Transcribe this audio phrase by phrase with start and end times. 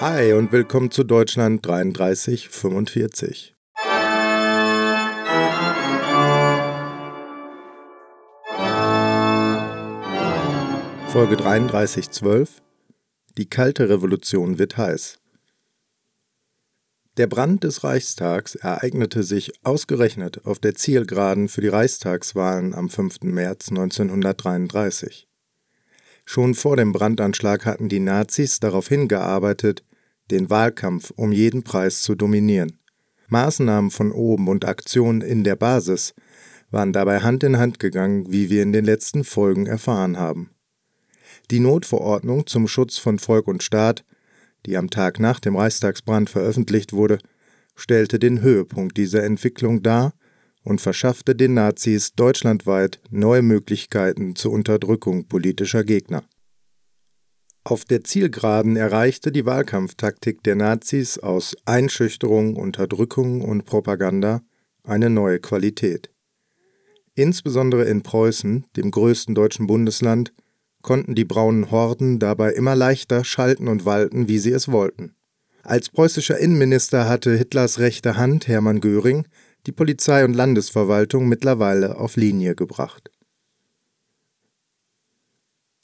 [0.00, 3.54] Hi und willkommen zu Deutschland 3345.
[11.06, 12.60] Folge 3312
[13.38, 15.20] Die kalte Revolution wird heiß.
[17.16, 23.22] Der Brand des Reichstags ereignete sich ausgerechnet auf der Zielgeraden für die Reichstagswahlen am 5.
[23.22, 25.28] März 1933.
[26.24, 29.84] Schon vor dem Brandanschlag hatten die Nazis darauf hingearbeitet,
[30.30, 32.78] den Wahlkampf um jeden Preis zu dominieren.
[33.28, 36.14] Maßnahmen von oben und Aktionen in der Basis
[36.70, 40.50] waren dabei Hand in Hand gegangen, wie wir in den letzten Folgen erfahren haben.
[41.50, 44.04] Die Notverordnung zum Schutz von Volk und Staat,
[44.66, 47.18] die am Tag nach dem Reichstagsbrand veröffentlicht wurde,
[47.76, 50.14] stellte den Höhepunkt dieser Entwicklung dar
[50.64, 56.24] und verschaffte den Nazis deutschlandweit neue Möglichkeiten zur Unterdrückung politischer Gegner.
[57.62, 64.42] Auf der Zielgeraden erreichte die Wahlkampftaktik der Nazis aus Einschüchterung, Unterdrückung und Propaganda
[64.82, 66.10] eine neue Qualität.
[67.14, 70.34] Insbesondere in Preußen, dem größten deutschen Bundesland,
[70.82, 75.14] konnten die braunen Horden dabei immer leichter schalten und walten, wie sie es wollten.
[75.62, 79.26] Als preußischer Innenminister hatte Hitlers rechte Hand Hermann Göring
[79.66, 83.10] die Polizei und Landesverwaltung mittlerweile auf Linie gebracht.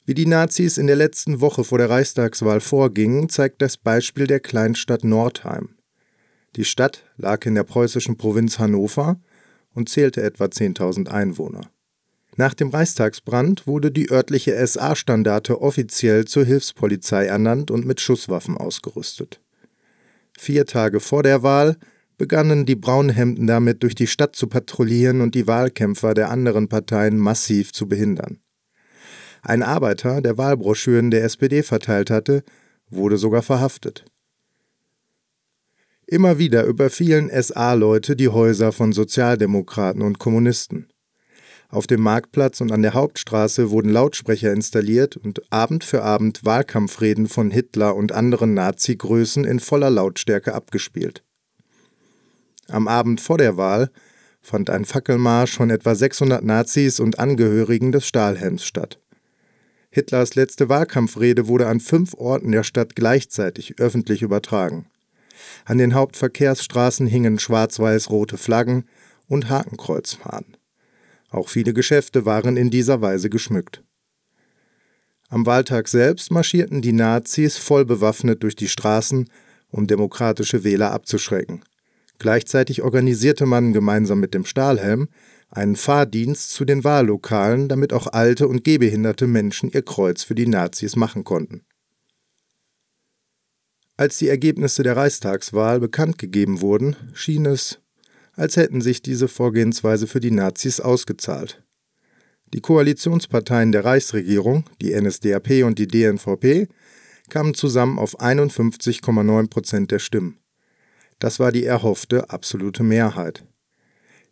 [0.05, 4.39] Wie die Nazis in der letzten Woche vor der Reichstagswahl vorgingen, zeigt das Beispiel der
[4.39, 5.75] Kleinstadt Nordheim.
[6.55, 9.19] Die Stadt lag in der preußischen Provinz Hannover
[9.73, 11.71] und zählte etwa 10.000 Einwohner.
[12.35, 19.41] Nach dem Reichstagsbrand wurde die örtliche SA-Standarte offiziell zur Hilfspolizei ernannt und mit Schusswaffen ausgerüstet.
[20.37, 21.77] Vier Tage vor der Wahl
[22.21, 27.17] begannen die Braunhemden damit durch die Stadt zu patrouillieren und die Wahlkämpfer der anderen Parteien
[27.17, 28.37] massiv zu behindern.
[29.41, 32.43] Ein Arbeiter, der Wahlbroschüren der SPD verteilt hatte,
[32.91, 34.05] wurde sogar verhaftet.
[36.05, 40.89] Immer wieder überfielen SA-Leute die Häuser von Sozialdemokraten und Kommunisten.
[41.69, 47.27] Auf dem Marktplatz und an der Hauptstraße wurden Lautsprecher installiert und Abend für Abend Wahlkampfreden
[47.27, 51.23] von Hitler und anderen Nazi-Größen in voller Lautstärke abgespielt.
[52.71, 53.91] Am Abend vor der Wahl
[54.41, 58.99] fand ein Fackelmarsch von etwa 600 Nazis und Angehörigen des Stahlhelms statt.
[59.89, 64.85] Hitlers letzte Wahlkampfrede wurde an fünf Orten der Stadt gleichzeitig öffentlich übertragen.
[65.65, 68.85] An den Hauptverkehrsstraßen hingen schwarz-weiß-rote Flaggen
[69.27, 70.55] und Hakenkreuzfahnen.
[71.29, 73.83] Auch viele Geschäfte waren in dieser Weise geschmückt.
[75.29, 79.29] Am Wahltag selbst marschierten die Nazis voll bewaffnet durch die Straßen,
[79.69, 81.63] um demokratische Wähler abzuschrecken.
[82.21, 85.07] Gleichzeitig organisierte man gemeinsam mit dem Stahlhelm
[85.49, 90.45] einen Fahrdienst zu den Wahllokalen, damit auch alte und gehbehinderte Menschen ihr Kreuz für die
[90.45, 91.63] Nazis machen konnten.
[93.97, 97.79] Als die Ergebnisse der Reichstagswahl bekannt gegeben wurden, schien es,
[98.33, 101.63] als hätten sich diese Vorgehensweise für die Nazis ausgezahlt.
[102.53, 106.67] Die Koalitionsparteien der Reichsregierung, die NSDAP und die DNVP,
[107.29, 110.40] kamen zusammen auf 51,9 Prozent der Stimmen.
[111.21, 113.45] Das war die erhoffte absolute Mehrheit.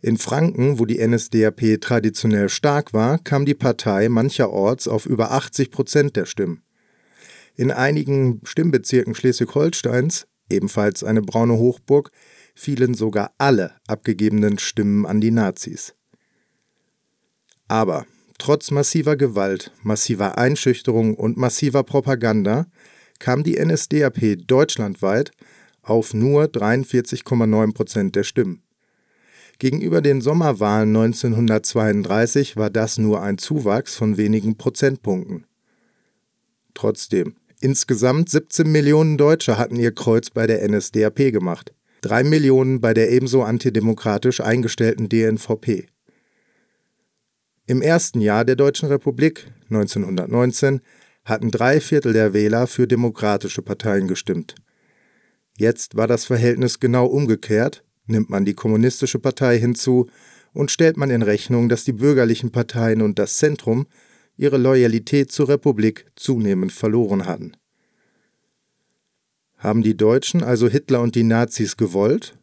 [0.01, 5.69] In Franken, wo die NSDAP traditionell stark war, kam die Partei mancherorts auf über 80
[5.69, 6.63] Prozent der Stimmen.
[7.55, 12.09] In einigen Stimmbezirken Schleswig-Holsteins, ebenfalls eine braune Hochburg,
[12.55, 15.93] fielen sogar alle abgegebenen Stimmen an die Nazis.
[17.67, 18.07] Aber
[18.39, 22.65] trotz massiver Gewalt, massiver Einschüchterung und massiver Propaganda
[23.19, 25.31] kam die NSDAP deutschlandweit
[25.89, 28.61] auf nur 43,9 Prozent der Stimmen.
[29.57, 35.45] Gegenüber den Sommerwahlen 1932 war das nur ein Zuwachs von wenigen Prozentpunkten.
[36.73, 42.93] Trotzdem, insgesamt 17 Millionen Deutsche hatten ihr Kreuz bei der NSDAP gemacht, drei Millionen bei
[42.93, 45.87] der ebenso antidemokratisch eingestellten DNVP.
[47.65, 50.79] Im ersten Jahr der Deutschen Republik, 1919,
[51.25, 54.55] hatten drei Viertel der Wähler für demokratische Parteien gestimmt–
[55.59, 60.07] Jetzt war das Verhältnis genau umgekehrt, nimmt man die Kommunistische Partei hinzu
[60.53, 63.85] und stellt man in Rechnung, dass die bürgerlichen Parteien und das Zentrum
[64.37, 67.57] ihre Loyalität zur Republik zunehmend verloren hatten.
[69.57, 72.37] Haben die Deutschen also Hitler und die Nazis gewollt?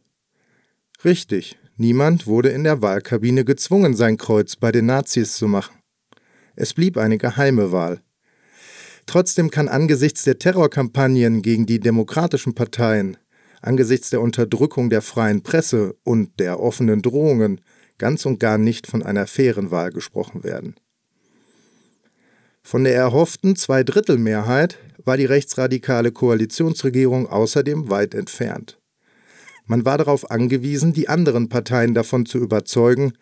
[1.02, 5.74] Richtig, niemand wurde in der Wahlkabine gezwungen, sein Kreuz bei den Nazis zu machen.
[6.54, 8.02] Es blieb eine geheime Wahl.
[9.06, 13.16] Trotzdem kann angesichts der Terrorkampagnen gegen die demokratischen Parteien,
[13.62, 17.60] angesichts der Unterdrückung der freien Presse und der offenen Drohungen
[17.98, 20.74] ganz und gar nicht von einer fairen Wahl gesprochen werden.
[22.62, 28.78] Von der erhofften Zweidrittelmehrheit war die rechtsradikale Koalitionsregierung außerdem weit entfernt.
[29.66, 33.12] Man war darauf angewiesen, die anderen Parteien davon zu überzeugen,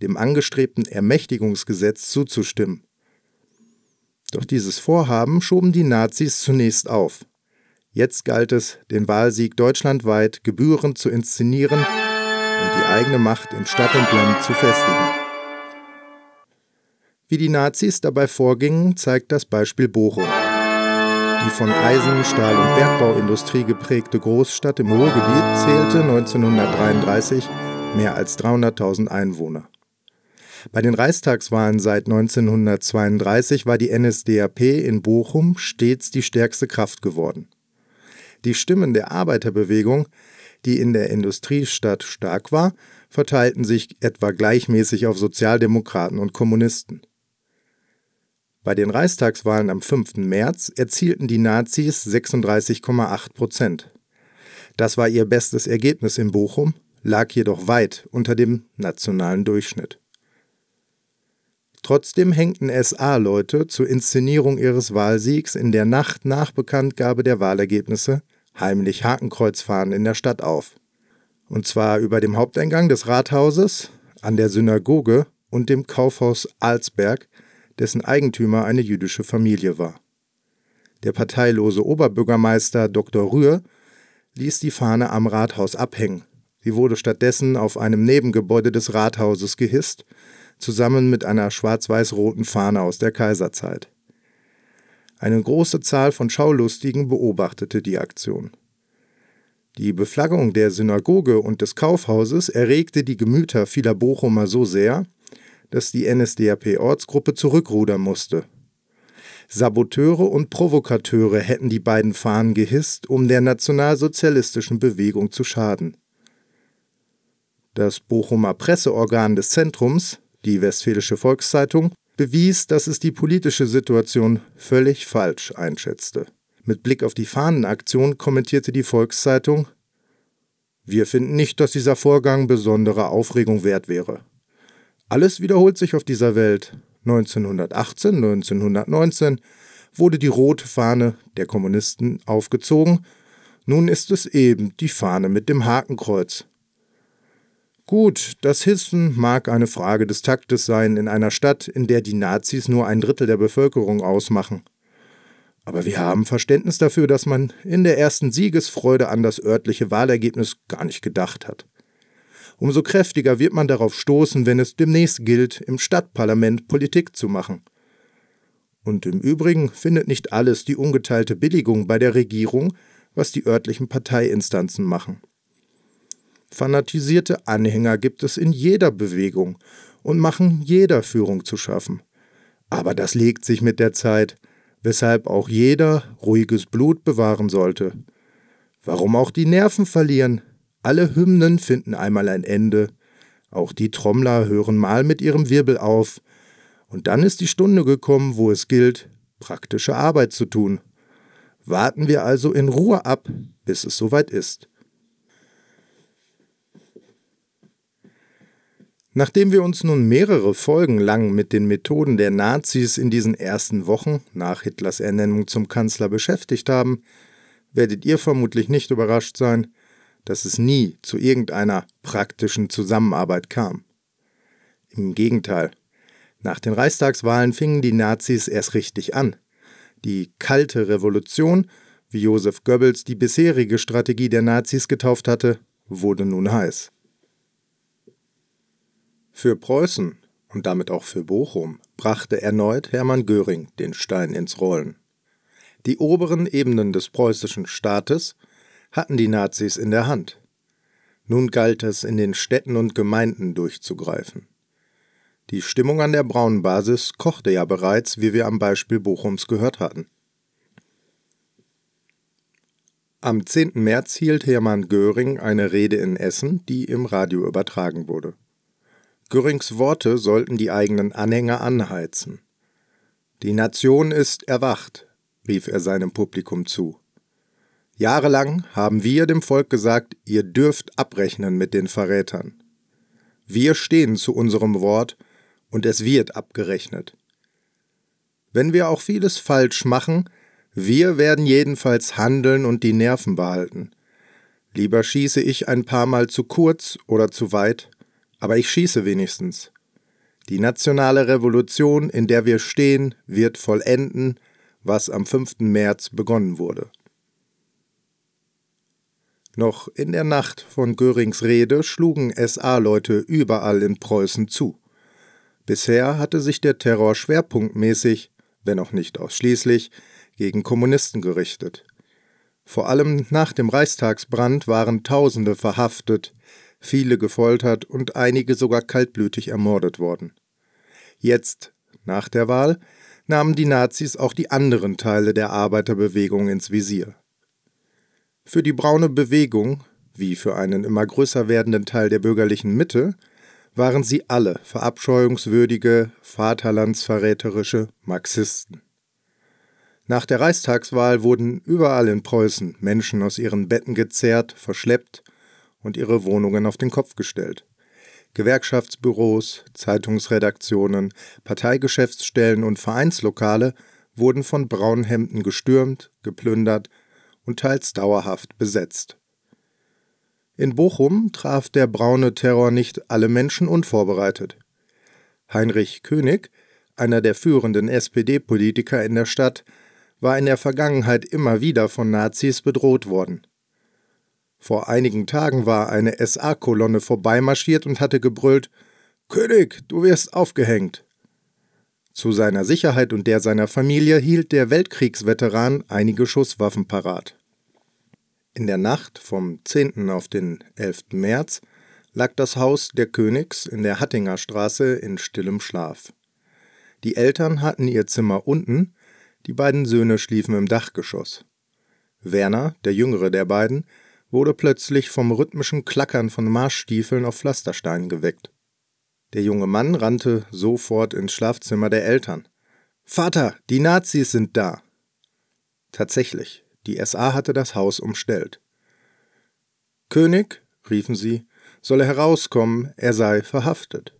[0.00, 2.84] dem angestrebten Ermächtigungsgesetz zuzustimmen.
[4.32, 7.26] Doch dieses Vorhaben schoben die Nazis zunächst auf.
[7.92, 13.94] Jetzt galt es, den Wahlsieg deutschlandweit gebührend zu inszenieren und die eigene Macht in Stadt
[13.94, 15.22] und Land zu festigen.
[17.28, 20.24] Wie die Nazis dabei vorgingen, zeigt das Beispiel Bochum.
[20.24, 27.46] Die von Eisen-, Stahl- und Bergbauindustrie geprägte Großstadt im Ruhrgebiet zählte 1933
[27.96, 29.68] mehr als 300.000 Einwohner.
[30.70, 37.48] Bei den Reichstagswahlen seit 1932 war die NSDAP in Bochum stets die stärkste Kraft geworden.
[38.44, 40.08] Die Stimmen der Arbeiterbewegung,
[40.64, 42.74] die in der Industriestadt stark war,
[43.08, 47.02] verteilten sich etwa gleichmäßig auf Sozialdemokraten und Kommunisten.
[48.64, 50.16] Bei den Reichstagswahlen am 5.
[50.16, 53.90] März erzielten die Nazis 36,8 Prozent.
[54.76, 60.01] Das war ihr bestes Ergebnis in Bochum, lag jedoch weit unter dem nationalen Durchschnitt.
[61.82, 68.22] Trotzdem hängten SA-Leute zur Inszenierung ihres Wahlsiegs in der Nacht nach Bekanntgabe der Wahlergebnisse
[68.58, 70.76] heimlich Hakenkreuzfahnen in der Stadt auf.
[71.48, 73.90] Und zwar über dem Haupteingang des Rathauses,
[74.20, 77.28] an der Synagoge und dem Kaufhaus Alsberg,
[77.78, 80.00] dessen Eigentümer eine jüdische Familie war.
[81.02, 83.32] Der parteilose Oberbürgermeister Dr.
[83.32, 83.62] Rühr
[84.36, 86.22] ließ die Fahne am Rathaus abhängen.
[86.60, 90.04] Sie wurde stattdessen auf einem Nebengebäude des Rathauses gehisst,
[90.62, 93.88] zusammen mit einer schwarz-weiß-roten Fahne aus der Kaiserzeit.
[95.18, 98.50] Eine große Zahl von Schaulustigen beobachtete die Aktion.
[99.78, 105.04] Die Beflaggung der Synagoge und des Kaufhauses erregte die Gemüter vieler Bochumer so sehr,
[105.70, 108.44] dass die NSDAP-Ortsgruppe zurückrudern musste.
[109.48, 115.96] Saboteure und Provokateure hätten die beiden Fahnen gehisst, um der nationalsozialistischen Bewegung zu schaden.
[117.74, 125.06] Das Bochumer Presseorgan des Zentrums, die Westfälische Volkszeitung, bewies, dass es die politische Situation völlig
[125.06, 126.26] falsch einschätzte.
[126.64, 129.68] Mit Blick auf die Fahnenaktion kommentierte die Volkszeitung
[130.84, 134.20] Wir finden nicht, dass dieser Vorgang besonderer Aufregung wert wäre.
[135.08, 136.76] Alles wiederholt sich auf dieser Welt.
[137.04, 139.40] 1918, 1919
[139.94, 143.04] wurde die rote Fahne der Kommunisten aufgezogen,
[143.64, 146.46] nun ist es eben die Fahne mit dem Hakenkreuz.
[147.92, 152.14] Gut, das Hissen mag eine Frage des Taktes sein in einer Stadt, in der die
[152.14, 154.62] Nazis nur ein Drittel der Bevölkerung ausmachen.
[155.66, 160.56] Aber wir haben Verständnis dafür, dass man in der ersten Siegesfreude an das örtliche Wahlergebnis
[160.68, 161.66] gar nicht gedacht hat.
[162.56, 167.60] Umso kräftiger wird man darauf stoßen, wenn es demnächst gilt, im Stadtparlament Politik zu machen.
[168.84, 172.72] Und im Übrigen findet nicht alles die ungeteilte Billigung bei der Regierung,
[173.14, 175.20] was die örtlichen Parteiinstanzen machen.
[176.52, 179.56] Fanatisierte Anhänger gibt es in jeder Bewegung
[180.02, 182.02] und machen jeder Führung zu schaffen.
[182.68, 184.36] Aber das legt sich mit der Zeit,
[184.82, 187.92] weshalb auch jeder ruhiges Blut bewahren sollte.
[188.84, 190.42] Warum auch die Nerven verlieren,
[190.82, 192.88] alle Hymnen finden einmal ein Ende,
[193.50, 196.20] auch die Trommler hören mal mit ihrem Wirbel auf,
[196.88, 199.08] und dann ist die Stunde gekommen, wo es gilt,
[199.40, 200.80] praktische Arbeit zu tun.
[201.64, 203.30] Warten wir also in Ruhe ab,
[203.64, 204.68] bis es soweit ist.
[209.14, 213.86] Nachdem wir uns nun mehrere Folgen lang mit den Methoden der Nazis in diesen ersten
[213.86, 217.02] Wochen nach Hitlers Ernennung zum Kanzler beschäftigt haben,
[217.72, 219.66] werdet ihr vermutlich nicht überrascht sein,
[220.24, 223.84] dass es nie zu irgendeiner praktischen Zusammenarbeit kam.
[224.88, 225.72] Im Gegenteil,
[226.40, 229.36] nach den Reichstagswahlen fingen die Nazis erst richtig an.
[230.04, 231.68] Die kalte Revolution,
[232.08, 236.91] wie Josef Goebbels die bisherige Strategie der Nazis getauft hatte, wurde nun heiß.
[239.32, 244.96] Für Preußen und damit auch für Bochum brachte erneut Hermann Göring den Stein ins Rollen.
[245.86, 248.36] Die oberen Ebenen des preußischen Staates
[248.92, 250.38] hatten die Nazis in der Hand.
[251.26, 254.46] Nun galt es, in den Städten und Gemeinden durchzugreifen.
[255.50, 259.80] Die Stimmung an der braunen Basis kochte ja bereits, wie wir am Beispiel Bochums gehört
[259.80, 260.06] hatten.
[263.20, 263.72] Am 10.
[263.74, 268.34] März hielt Hermann Göring eine Rede in Essen, die im Radio übertragen wurde.
[269.32, 272.42] Görings Worte sollten die eigenen Anhänger anheizen.
[273.42, 275.06] Die Nation ist erwacht,
[275.48, 277.00] rief er seinem Publikum zu.
[277.96, 282.62] Jahrelang haben wir dem Volk gesagt, ihr dürft abrechnen mit den Verrätern.
[283.46, 285.16] Wir stehen zu unserem Wort
[285.70, 287.16] und es wird abgerechnet.
[288.52, 290.28] Wenn wir auch vieles falsch machen,
[290.74, 293.92] wir werden jedenfalls handeln und die Nerven behalten.
[294.74, 297.88] Lieber schieße ich ein paar Mal zu kurz oder zu weit,
[298.42, 299.70] aber ich schieße wenigstens.
[300.48, 304.40] Die nationale Revolution, in der wir stehen, wird vollenden,
[304.82, 305.60] was am 5.
[305.60, 306.90] März begonnen wurde.
[309.54, 314.76] Noch in der Nacht von Görings Rede schlugen SA-Leute überall in Preußen zu.
[315.64, 318.32] Bisher hatte sich der Terror schwerpunktmäßig,
[318.64, 319.92] wenn auch nicht ausschließlich,
[320.36, 321.84] gegen Kommunisten gerichtet.
[322.64, 326.34] Vor allem nach dem Reichstagsbrand waren Tausende verhaftet,
[326.82, 330.32] viele gefoltert und einige sogar kaltblütig ermordet worden.
[331.18, 331.72] Jetzt,
[332.04, 332.78] nach der Wahl,
[333.26, 337.14] nahmen die Nazis auch die anderen Teile der Arbeiterbewegung ins Visier.
[338.44, 339.84] Für die braune Bewegung,
[340.14, 343.14] wie für einen immer größer werdenden Teil der bürgerlichen Mitte,
[343.74, 348.82] waren sie alle verabscheuungswürdige, vaterlandsverräterische Marxisten.
[350.06, 355.22] Nach der Reichstagswahl wurden überall in Preußen Menschen aus ihren Betten gezerrt, verschleppt
[355.82, 357.66] und ihre Wohnungen auf den Kopf gestellt.
[358.34, 361.12] Gewerkschaftsbüros, Zeitungsredaktionen,
[361.44, 363.74] Parteigeschäftsstellen und Vereinslokale
[364.14, 366.88] wurden von Braunhemden gestürmt, geplündert
[367.44, 369.18] und teils dauerhaft besetzt.
[370.56, 374.58] In Bochum traf der braune Terror nicht alle Menschen unvorbereitet.
[375.52, 376.50] Heinrich König,
[376.96, 379.64] einer der führenden SPD-Politiker in der Stadt,
[380.20, 383.46] war in der Vergangenheit immer wieder von Nazis bedroht worden.
[384.62, 388.70] Vor einigen Tagen war eine SA-Kolonne vorbeimarschiert und hatte gebrüllt:
[389.28, 391.04] König, du wirst aufgehängt.
[392.12, 397.36] Zu seiner Sicherheit und der seiner Familie hielt der Weltkriegsveteran einige Schusswaffen parat.
[398.54, 400.08] In der Nacht vom 10.
[400.10, 401.06] auf den 11.
[401.10, 401.60] März
[402.12, 406.12] lag das Haus der Königs in der Hattinger Straße in stillem Schlaf.
[407.02, 408.94] Die Eltern hatten ihr Zimmer unten,
[409.46, 411.44] die beiden Söhne schliefen im Dachgeschoss.
[412.20, 413.86] Werner, der jüngere der beiden,
[414.32, 418.50] wurde plötzlich vom rhythmischen Klackern von Marschstiefeln auf Pflastersteinen geweckt.
[419.34, 422.48] Der junge Mann rannte sofort ins Schlafzimmer der Eltern.
[423.04, 424.82] Vater, die Nazis sind da.
[425.92, 428.60] Tatsächlich, die SA hatte das Haus umstellt.
[430.08, 431.46] König, riefen sie,
[431.82, 434.14] solle herauskommen, er sei verhaftet.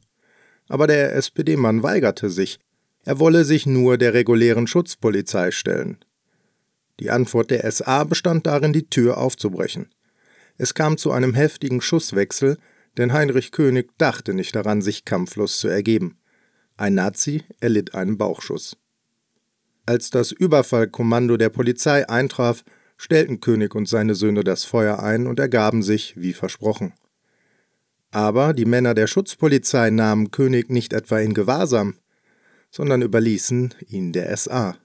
[0.68, 2.58] Aber der SPD-Mann weigerte sich,
[3.04, 6.04] er wolle sich nur der regulären Schutzpolizei stellen.
[7.00, 9.88] Die Antwort der SA bestand darin, die Tür aufzubrechen.
[10.62, 12.56] Es kam zu einem heftigen Schusswechsel,
[12.96, 16.18] denn Heinrich König dachte nicht daran, sich kampflos zu ergeben.
[16.76, 18.76] Ein Nazi erlitt einen Bauchschuss.
[19.86, 22.62] Als das Überfallkommando der Polizei eintraf,
[22.96, 26.92] stellten König und seine Söhne das Feuer ein und ergaben sich, wie versprochen.
[28.12, 31.96] Aber die Männer der Schutzpolizei nahmen König nicht etwa in Gewahrsam,
[32.70, 34.76] sondern überließen ihn der SA.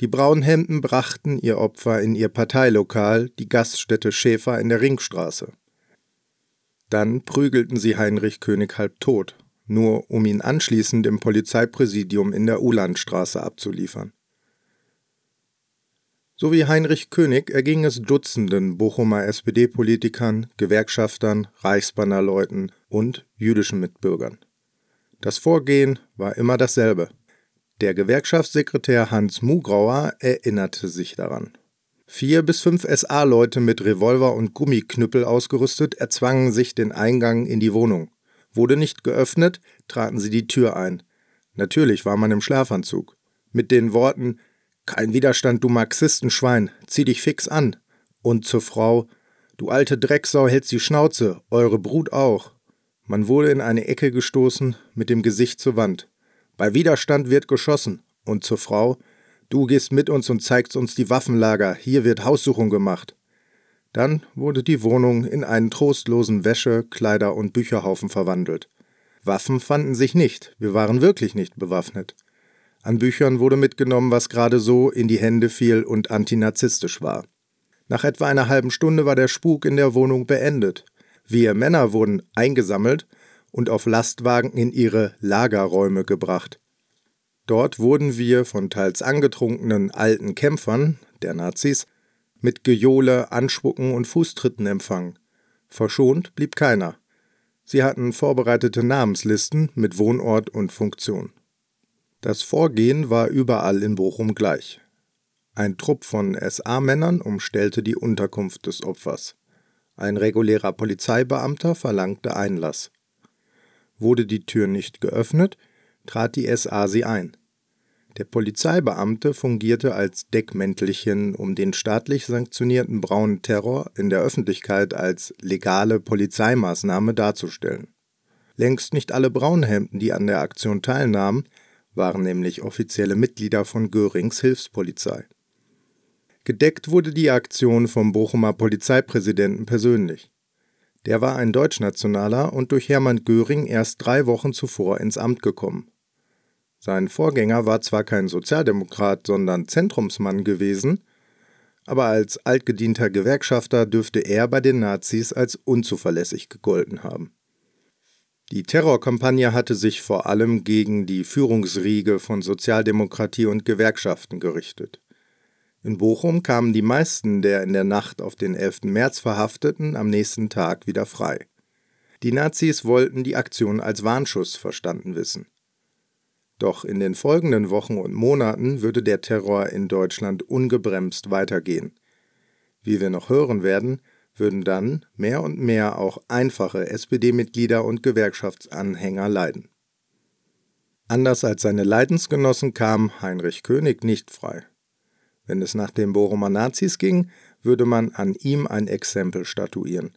[0.00, 5.52] Die Braunhemden brachten ihr Opfer in ihr Parteilokal, die Gaststätte Schäfer in der Ringstraße.
[6.90, 9.36] Dann prügelten sie Heinrich König halb tot,
[9.66, 14.12] nur um ihn anschließend im Polizeipräsidium in der Ulandstraße abzuliefern.
[16.36, 24.38] So wie Heinrich König erging es Dutzenden Bochumer SPD-Politikern, Gewerkschaftern, Reichsbannerleuten und jüdischen Mitbürgern.
[25.20, 27.08] Das Vorgehen war immer dasselbe.
[27.80, 31.58] Der Gewerkschaftssekretär Hans Mugrauer erinnerte sich daran.
[32.06, 37.72] Vier bis fünf SA-Leute mit Revolver und Gummiknüppel ausgerüstet erzwangen sich den Eingang in die
[37.72, 38.10] Wohnung.
[38.52, 41.02] Wurde nicht geöffnet, traten sie die Tür ein.
[41.54, 43.16] Natürlich war man im Schlafanzug.
[43.50, 44.38] Mit den Worten
[44.86, 47.76] Kein Widerstand, du Marxistenschwein, zieh dich fix an.
[48.22, 49.08] Und zur Frau
[49.56, 52.52] Du alte Drecksau hältst die Schnauze, eure Brut auch.
[53.06, 56.08] Man wurde in eine Ecke gestoßen, mit dem Gesicht zur Wand.
[56.56, 58.02] Bei Widerstand wird geschossen.
[58.24, 58.96] Und zur Frau,
[59.48, 63.16] du gehst mit uns und zeigst uns die Waffenlager, hier wird Haussuchung gemacht.
[63.92, 68.68] Dann wurde die Wohnung in einen trostlosen Wäsche-, Kleider- und Bücherhaufen verwandelt.
[69.22, 72.14] Waffen fanden sich nicht, wir waren wirklich nicht bewaffnet.
[72.82, 77.24] An Büchern wurde mitgenommen, was gerade so in die Hände fiel und antinazistisch war.
[77.88, 80.84] Nach etwa einer halben Stunde war der Spuk in der Wohnung beendet.
[81.26, 83.06] Wir Männer wurden eingesammelt
[83.54, 86.58] und auf Lastwagen in ihre Lagerräume gebracht.
[87.46, 91.86] Dort wurden wir von teils angetrunkenen alten Kämpfern, der Nazis,
[92.40, 95.20] mit Gejohle, Anspucken und Fußtritten empfangen.
[95.68, 96.96] Verschont blieb keiner.
[97.64, 101.32] Sie hatten vorbereitete Namenslisten mit Wohnort und Funktion.
[102.22, 104.80] Das Vorgehen war überall in Bochum gleich.
[105.54, 109.36] Ein Trupp von SA-Männern umstellte die Unterkunft des Opfers.
[109.94, 112.90] Ein regulärer Polizeibeamter verlangte Einlass.
[113.98, 115.56] Wurde die Tür nicht geöffnet,
[116.06, 117.36] trat die SA sie ein.
[118.16, 125.34] Der Polizeibeamte fungierte als Deckmäntelchen, um den staatlich sanktionierten braunen Terror in der Öffentlichkeit als
[125.40, 127.88] legale Polizeimaßnahme darzustellen.
[128.56, 131.48] Längst nicht alle Braunhemden, die an der Aktion teilnahmen,
[131.94, 135.24] waren nämlich offizielle Mitglieder von Görings Hilfspolizei.
[136.44, 140.30] Gedeckt wurde die Aktion vom Bochumer Polizeipräsidenten persönlich.
[141.06, 145.90] Der war ein Deutschnationaler und durch Hermann Göring erst drei Wochen zuvor ins Amt gekommen.
[146.78, 151.00] Sein Vorgänger war zwar kein Sozialdemokrat, sondern Zentrumsmann gewesen,
[151.86, 157.32] aber als altgedienter Gewerkschafter dürfte er bei den Nazis als unzuverlässig gegolten haben.
[158.52, 165.00] Die Terrorkampagne hatte sich vor allem gegen die Führungsriege von Sozialdemokratie und Gewerkschaften gerichtet.
[165.84, 168.84] In Bochum kamen die meisten der in der Nacht auf den 11.
[168.84, 171.46] März Verhafteten am nächsten Tag wieder frei.
[172.22, 175.46] Die Nazis wollten die Aktion als Warnschuss verstanden wissen.
[176.58, 181.92] Doch in den folgenden Wochen und Monaten würde der Terror in Deutschland ungebremst weitergehen.
[182.82, 184.00] Wie wir noch hören werden,
[184.34, 189.68] würden dann mehr und mehr auch einfache SPD-Mitglieder und Gewerkschaftsanhänger leiden.
[191.08, 194.64] Anders als seine Leidensgenossen kam Heinrich König nicht frei.
[195.46, 197.30] Wenn es nach den Bochumer Nazis ging,
[197.62, 200.12] würde man an ihm ein Exempel statuieren.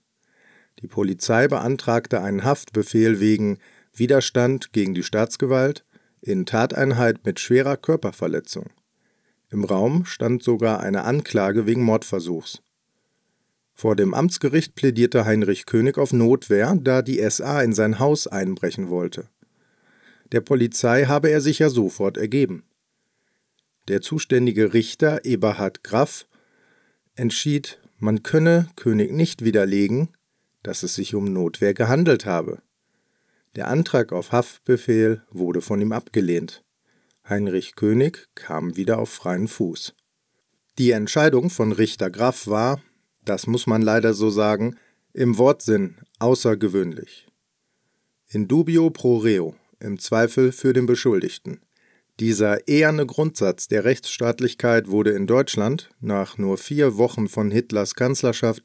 [0.80, 3.58] Die Polizei beantragte einen Haftbefehl wegen
[3.94, 5.84] Widerstand gegen die Staatsgewalt,
[6.22, 8.68] in Tateinheit mit schwerer Körperverletzung.
[9.50, 12.62] Im Raum stand sogar eine Anklage wegen Mordversuchs.
[13.74, 18.90] Vor dem Amtsgericht plädierte Heinrich König auf Notwehr, da die SA in sein Haus einbrechen
[18.90, 19.30] wollte.
[20.32, 22.64] Der Polizei habe er sich ja sofort ergeben.
[23.88, 26.28] Der zuständige Richter Eberhard Graff
[27.16, 30.10] entschied, man könne König nicht widerlegen,
[30.62, 32.62] dass es sich um Notwehr gehandelt habe.
[33.56, 36.64] Der Antrag auf Haftbefehl wurde von ihm abgelehnt.
[37.28, 39.96] Heinrich König kam wieder auf freien Fuß.
[40.78, 42.82] Die Entscheidung von Richter Graff war,
[43.26, 44.76] das muss man leider so sagen,
[45.14, 47.28] im Wortsinn außergewöhnlich.
[48.28, 51.62] In dubio pro reo, im Zweifel für den Beschuldigten.
[52.20, 58.64] Dieser eherne Grundsatz der Rechtsstaatlichkeit wurde in Deutschland, nach nur vier Wochen von Hitlers Kanzlerschaft,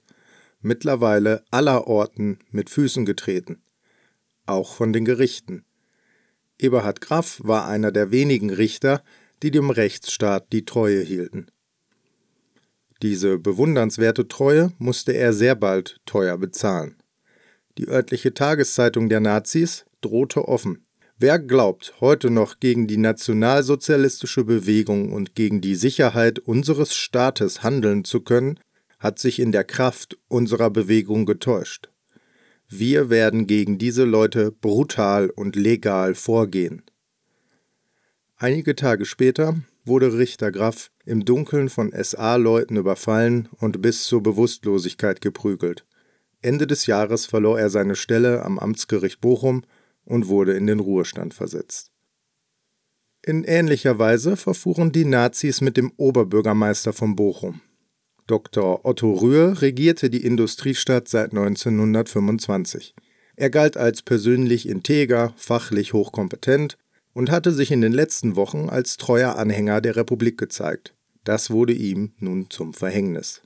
[0.60, 3.62] mittlerweile allerorten mit Füßen getreten
[4.46, 5.64] auch von den Gerichten.
[6.58, 9.02] Eberhard Graff war einer der wenigen Richter,
[9.42, 11.46] die dem Rechtsstaat die Treue hielten.
[13.02, 16.96] Diese bewundernswerte Treue musste er sehr bald teuer bezahlen.
[17.78, 20.86] Die örtliche Tageszeitung der Nazis drohte offen.
[21.22, 28.02] Wer glaubt, heute noch gegen die nationalsozialistische Bewegung und gegen die Sicherheit unseres Staates handeln
[28.02, 28.58] zu können,
[28.98, 31.90] hat sich in der Kraft unserer Bewegung getäuscht.
[32.68, 36.82] Wir werden gegen diese Leute brutal und legal vorgehen.
[38.35, 45.20] Einige Tage später wurde Richter Graff im Dunkeln von SA-Leuten überfallen und bis zur Bewusstlosigkeit
[45.20, 45.85] geprügelt.
[46.40, 49.62] Ende des Jahres verlor er seine Stelle am Amtsgericht Bochum
[50.04, 51.90] und wurde in den Ruhestand versetzt.
[53.24, 57.60] In ähnlicher Weise verfuhren die Nazis mit dem Oberbürgermeister von Bochum,
[58.26, 58.84] Dr.
[58.84, 62.94] Otto Rühr regierte die Industriestadt seit 1925.
[63.36, 66.78] Er galt als persönlich integer, fachlich hochkompetent
[67.12, 70.94] und hatte sich in den letzten Wochen als treuer Anhänger der Republik gezeigt.
[71.24, 73.42] Das wurde ihm nun zum Verhängnis.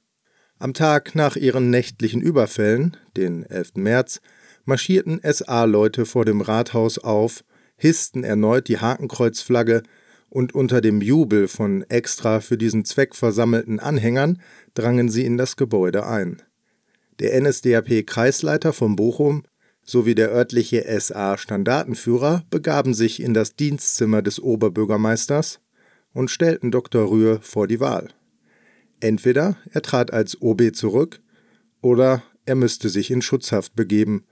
[0.58, 3.76] Am Tag nach ihren nächtlichen Überfällen, den 11.
[3.76, 4.20] März,
[4.66, 7.44] marschierten SA-Leute vor dem Rathaus auf,
[7.76, 9.82] hissten erneut die Hakenkreuzflagge
[10.28, 14.42] und unter dem Jubel von extra für diesen Zweck versammelten Anhängern
[14.74, 16.42] drangen sie in das Gebäude ein.
[17.20, 19.44] Der NSDAP-Kreisleiter von Bochum
[19.82, 25.60] sowie der örtliche SA-Standartenführer begaben sich in das Dienstzimmer des Oberbürgermeisters
[26.12, 27.08] und stellten Dr.
[27.08, 28.08] Rühr vor die Wahl.
[29.00, 31.20] Entweder er trat als OB zurück
[31.80, 34.24] oder er müsste sich in Schutzhaft begeben,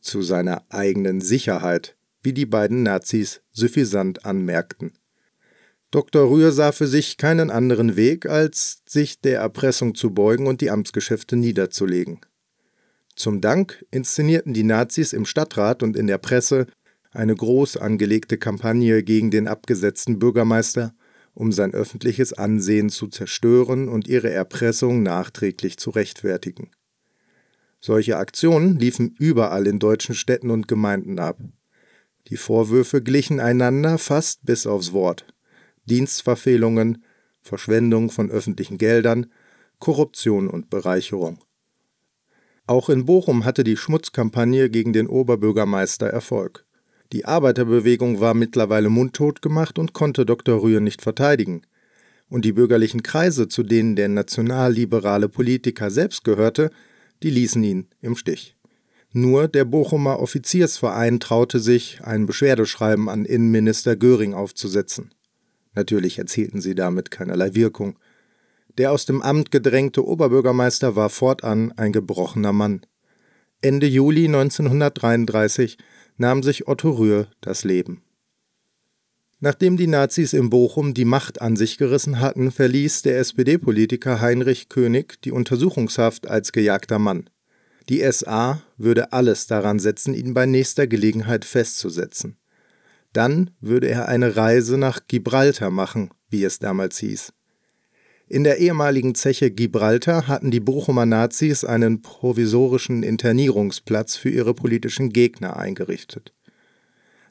[0.00, 4.92] zu seiner eigenen Sicherheit, wie die beiden Nazis suffisant anmerkten.
[5.90, 6.30] Dr.
[6.30, 10.70] Rühr sah für sich keinen anderen Weg, als sich der Erpressung zu beugen und die
[10.70, 12.20] Amtsgeschäfte niederzulegen.
[13.16, 16.66] Zum Dank inszenierten die Nazis im Stadtrat und in der Presse
[17.10, 20.94] eine groß angelegte Kampagne gegen den abgesetzten Bürgermeister,
[21.34, 26.70] um sein öffentliches Ansehen zu zerstören und ihre Erpressung nachträglich zu rechtfertigen.
[27.80, 31.38] Solche Aktionen liefen überall in deutschen Städten und Gemeinden ab.
[32.28, 35.26] Die Vorwürfe glichen einander fast bis aufs Wort.
[35.86, 37.02] Dienstverfehlungen,
[37.40, 39.26] Verschwendung von öffentlichen Geldern,
[39.78, 41.38] Korruption und Bereicherung.
[42.66, 46.66] Auch in Bochum hatte die Schmutzkampagne gegen den Oberbürgermeister Erfolg.
[47.12, 50.62] Die Arbeiterbewegung war mittlerweile mundtot gemacht und konnte Dr.
[50.62, 51.62] Rühr nicht verteidigen.
[52.28, 56.70] Und die bürgerlichen Kreise, zu denen der nationalliberale Politiker selbst gehörte,
[57.22, 58.56] die ließen ihn im Stich.
[59.12, 65.12] Nur der Bochumer Offiziersverein traute sich, ein Beschwerdeschreiben an Innenminister Göring aufzusetzen.
[65.74, 67.98] Natürlich erzielten sie damit keinerlei Wirkung.
[68.78, 72.82] Der aus dem Amt gedrängte Oberbürgermeister war fortan ein gebrochener Mann.
[73.62, 75.76] Ende Juli 1933
[76.16, 78.02] nahm sich Otto Rühr das Leben.
[79.42, 84.68] Nachdem die Nazis in Bochum die Macht an sich gerissen hatten, verließ der SPD-Politiker Heinrich
[84.68, 87.30] König die Untersuchungshaft als gejagter Mann.
[87.88, 92.36] Die SA würde alles daran setzen, ihn bei nächster Gelegenheit festzusetzen.
[93.14, 97.32] Dann würde er eine Reise nach Gibraltar machen, wie es damals hieß.
[98.28, 105.10] In der ehemaligen Zeche Gibraltar hatten die Bochumer Nazis einen provisorischen Internierungsplatz für ihre politischen
[105.10, 106.32] Gegner eingerichtet.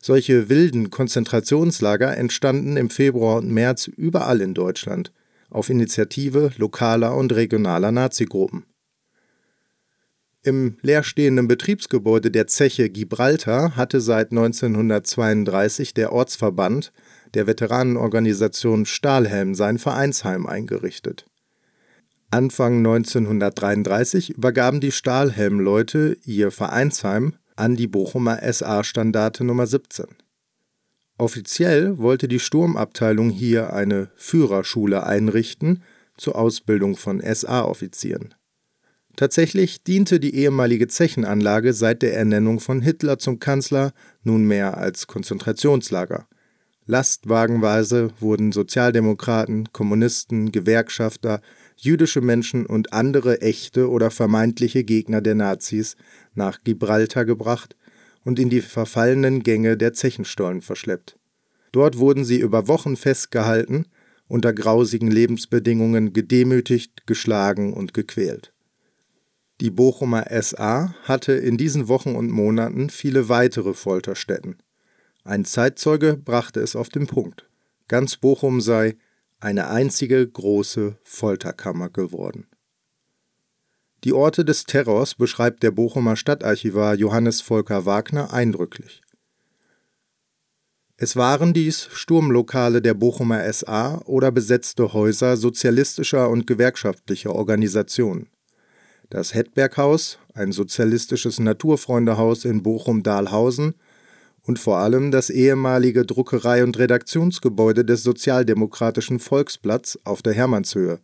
[0.01, 5.11] Solche wilden Konzentrationslager entstanden im Februar und März überall in Deutschland,
[5.49, 8.65] auf Initiative lokaler und regionaler Nazigruppen.
[10.41, 16.93] Im leerstehenden Betriebsgebäude der Zeche Gibraltar hatte seit 1932 der Ortsverband
[17.33, 21.25] der Veteranenorganisation Stahlhelm sein Vereinsheim eingerichtet.
[22.31, 30.05] Anfang 1933 übergaben die Stahlhelm-Leute ihr Vereinsheim an die Bochumer SA-Standarte Nummer 17.
[31.17, 35.83] Offiziell wollte die Sturmabteilung hier eine Führerschule einrichten
[36.15, 38.33] zur Ausbildung von SA-Offizieren.
[39.17, 43.91] Tatsächlich diente die ehemalige Zechenanlage seit der Ernennung von Hitler zum Kanzler
[44.23, 46.27] nunmehr als Konzentrationslager–
[46.89, 51.39] Lastwagenweise wurden Sozialdemokraten, Kommunisten, Gewerkschafter,
[51.75, 55.97] jüdische Menschen und andere echte oder vermeintliche Gegner der Nazis
[56.33, 57.75] nach Gibraltar gebracht
[58.23, 61.17] und in die verfallenen Gänge der Zechenstollen verschleppt.
[61.71, 63.85] Dort wurden sie über Wochen festgehalten,
[64.27, 68.53] unter grausigen Lebensbedingungen gedemütigt, geschlagen und gequält.
[69.61, 74.57] Die Bochumer SA hatte in diesen Wochen und Monaten viele weitere Folterstätten
[75.29, 77.47] ein Zeitzeuge brachte es auf den Punkt.
[77.87, 78.97] Ganz Bochum sei
[79.39, 82.47] eine einzige große Folterkammer geworden.
[84.05, 89.01] Die Orte des Terrors beschreibt der Bochumer Stadtarchivar Johannes Volker Wagner eindrücklich.
[90.95, 98.27] Es waren dies Sturmlokale der Bochumer SA oder besetzte Häuser sozialistischer und gewerkschaftlicher Organisationen.
[99.09, 103.75] Das Hedberghaus, ein sozialistisches Naturfreundehaus in Bochum-Dahlhausen,
[104.43, 110.99] und vor allem das ehemalige Druckerei- und Redaktionsgebäude des Sozialdemokratischen Volksblatts auf der Hermannshöhe.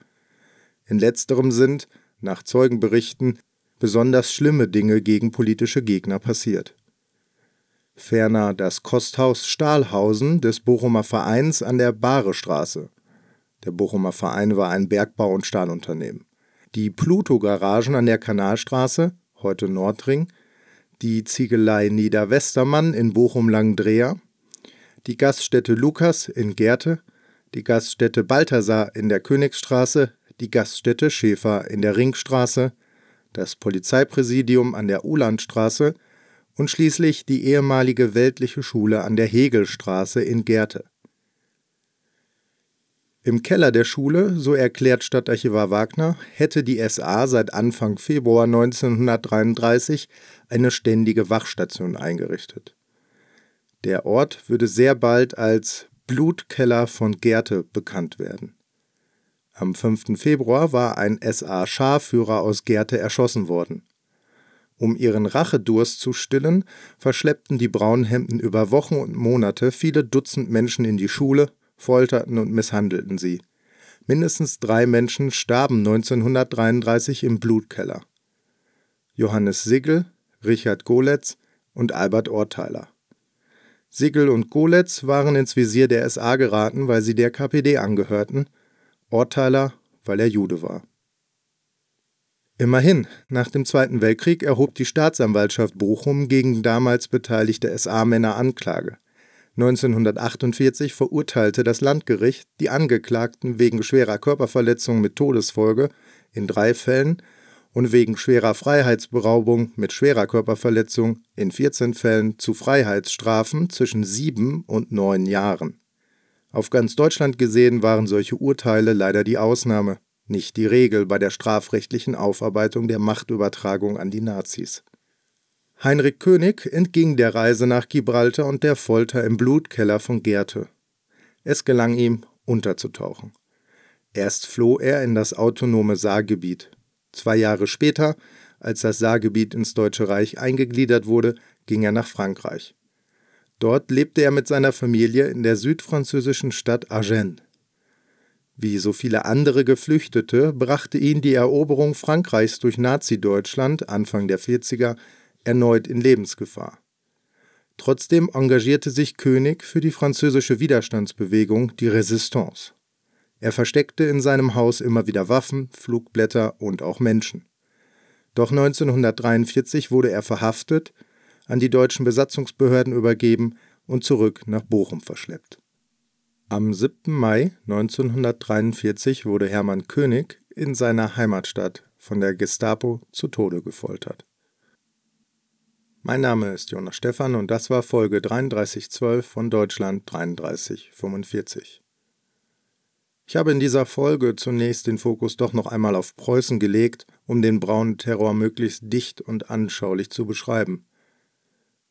[0.85, 1.87] In letzterem sind,
[2.21, 3.39] nach Zeugenberichten,
[3.79, 6.75] besonders schlimme Dinge gegen politische Gegner passiert.
[7.95, 12.89] Ferner das Kosthaus Stahlhausen des Bochumer Vereins an der Bahrestraße.
[13.63, 16.25] Der Bochumer Verein war ein Bergbau- und Stahlunternehmen.
[16.75, 20.27] Die Pluto-Garagen an der Kanalstraße, heute Nordring,
[21.01, 24.19] die Ziegelei Niederwestermann in Bochum-Langendreher,
[25.07, 27.01] die Gaststätte Lukas in Gerte,
[27.53, 32.73] die Gaststätte Balthasar in der Königsstraße, die Gaststätte Schäfer in der Ringstraße,
[33.33, 35.93] das Polizeipräsidium an der Ulandstraße
[36.55, 40.85] und schließlich die ehemalige weltliche Schule an der Hegelstraße in Gerte.
[43.23, 50.07] Im Keller der Schule, so erklärt Stadtarchivar Wagner, hätte die SA seit Anfang Februar 1933
[50.47, 52.75] eine ständige Wachstation eingerichtet.
[53.83, 58.54] Der Ort würde sehr bald als Blutkeller von Gerte bekannt werden.
[59.57, 60.19] Am 5.
[60.19, 63.83] Februar war ein SA-Scharführer aus Gerte erschossen worden.
[64.77, 66.65] Um ihren Rachedurst zu stillen,
[66.97, 72.51] verschleppten die Braunhemden über Wochen und Monate viele Dutzend Menschen in die Schule folterten und
[72.51, 73.41] misshandelten sie.
[74.07, 78.01] Mindestens drei Menschen starben 1933 im Blutkeller.
[79.13, 80.05] Johannes Sigel,
[80.43, 81.37] Richard Goletz
[81.73, 82.89] und Albert Orteiler.
[83.89, 88.49] Sigel und Goletz waren ins Visier der SA geraten, weil sie der KPD angehörten,
[89.09, 90.83] Orteiler, weil er Jude war.
[92.57, 98.97] Immerhin, nach dem Zweiten Weltkrieg erhob die Staatsanwaltschaft Bochum gegen damals beteiligte SA-Männer Anklage.
[99.57, 105.89] 1948 verurteilte das Landgericht die Angeklagten wegen schwerer Körperverletzung mit Todesfolge
[106.31, 107.21] in drei Fällen
[107.71, 114.93] und wegen schwerer Freiheitsberaubung mit schwerer Körperverletzung in 14 Fällen zu Freiheitsstrafen zwischen sieben und
[114.93, 115.81] neun Jahren.
[116.55, 121.29] Auf ganz Deutschland gesehen waren solche Urteile leider die Ausnahme, nicht die Regel bei der
[121.29, 124.81] strafrechtlichen Aufarbeitung der Machtübertragung an die Nazis
[125.83, 130.69] Heinrich König entging der Reise nach Gibraltar und der Folter im Blutkeller von Gerte.
[131.43, 133.33] Es gelang ihm, unterzutauchen.
[134.13, 136.71] Erst floh er in das autonome Saargebiet.
[137.11, 138.15] Zwei Jahre später,
[138.61, 142.75] als das Saargebiet ins Deutsche Reich eingegliedert wurde, ging er nach Frankreich.
[143.59, 147.41] Dort lebte er mit seiner Familie in der südfranzösischen Stadt Agen.
[148.57, 154.95] Wie so viele andere Geflüchtete brachte ihn die Eroberung Frankreichs durch Nazi-Deutschland Anfang der 40er
[155.43, 156.79] erneut in Lebensgefahr.
[157.77, 162.71] Trotzdem engagierte sich König für die französische Widerstandsbewegung, die Resistance.
[163.41, 167.45] Er versteckte in seinem Haus immer wieder Waffen, Flugblätter und auch Menschen.
[168.33, 170.93] Doch 1943 wurde er verhaftet,
[171.47, 173.55] an die deutschen Besatzungsbehörden übergeben
[173.87, 175.59] und zurück nach Bochum verschleppt.
[176.49, 177.11] Am 7.
[177.11, 184.25] Mai 1943 wurde Hermann König in seiner Heimatstadt von der Gestapo zu Tode gefoltert.
[186.03, 191.81] Mein Name ist Jonas Stephan und das war Folge 3312 von Deutschland 3345.
[193.25, 197.41] Ich habe in dieser Folge zunächst den Fokus doch noch einmal auf Preußen gelegt, um
[197.41, 200.85] den braunen Terror möglichst dicht und anschaulich zu beschreiben.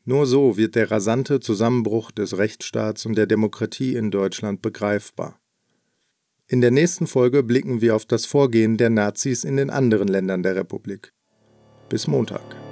[0.05, 5.41] Nur so wird der rasante Zusammenbruch des Rechtsstaats und der Demokratie in Deutschland begreifbar.
[6.47, 10.43] In der nächsten Folge blicken wir auf das Vorgehen der Nazis in den anderen Ländern
[10.43, 11.15] der Republik.
[11.89, 12.64] Bis Montag.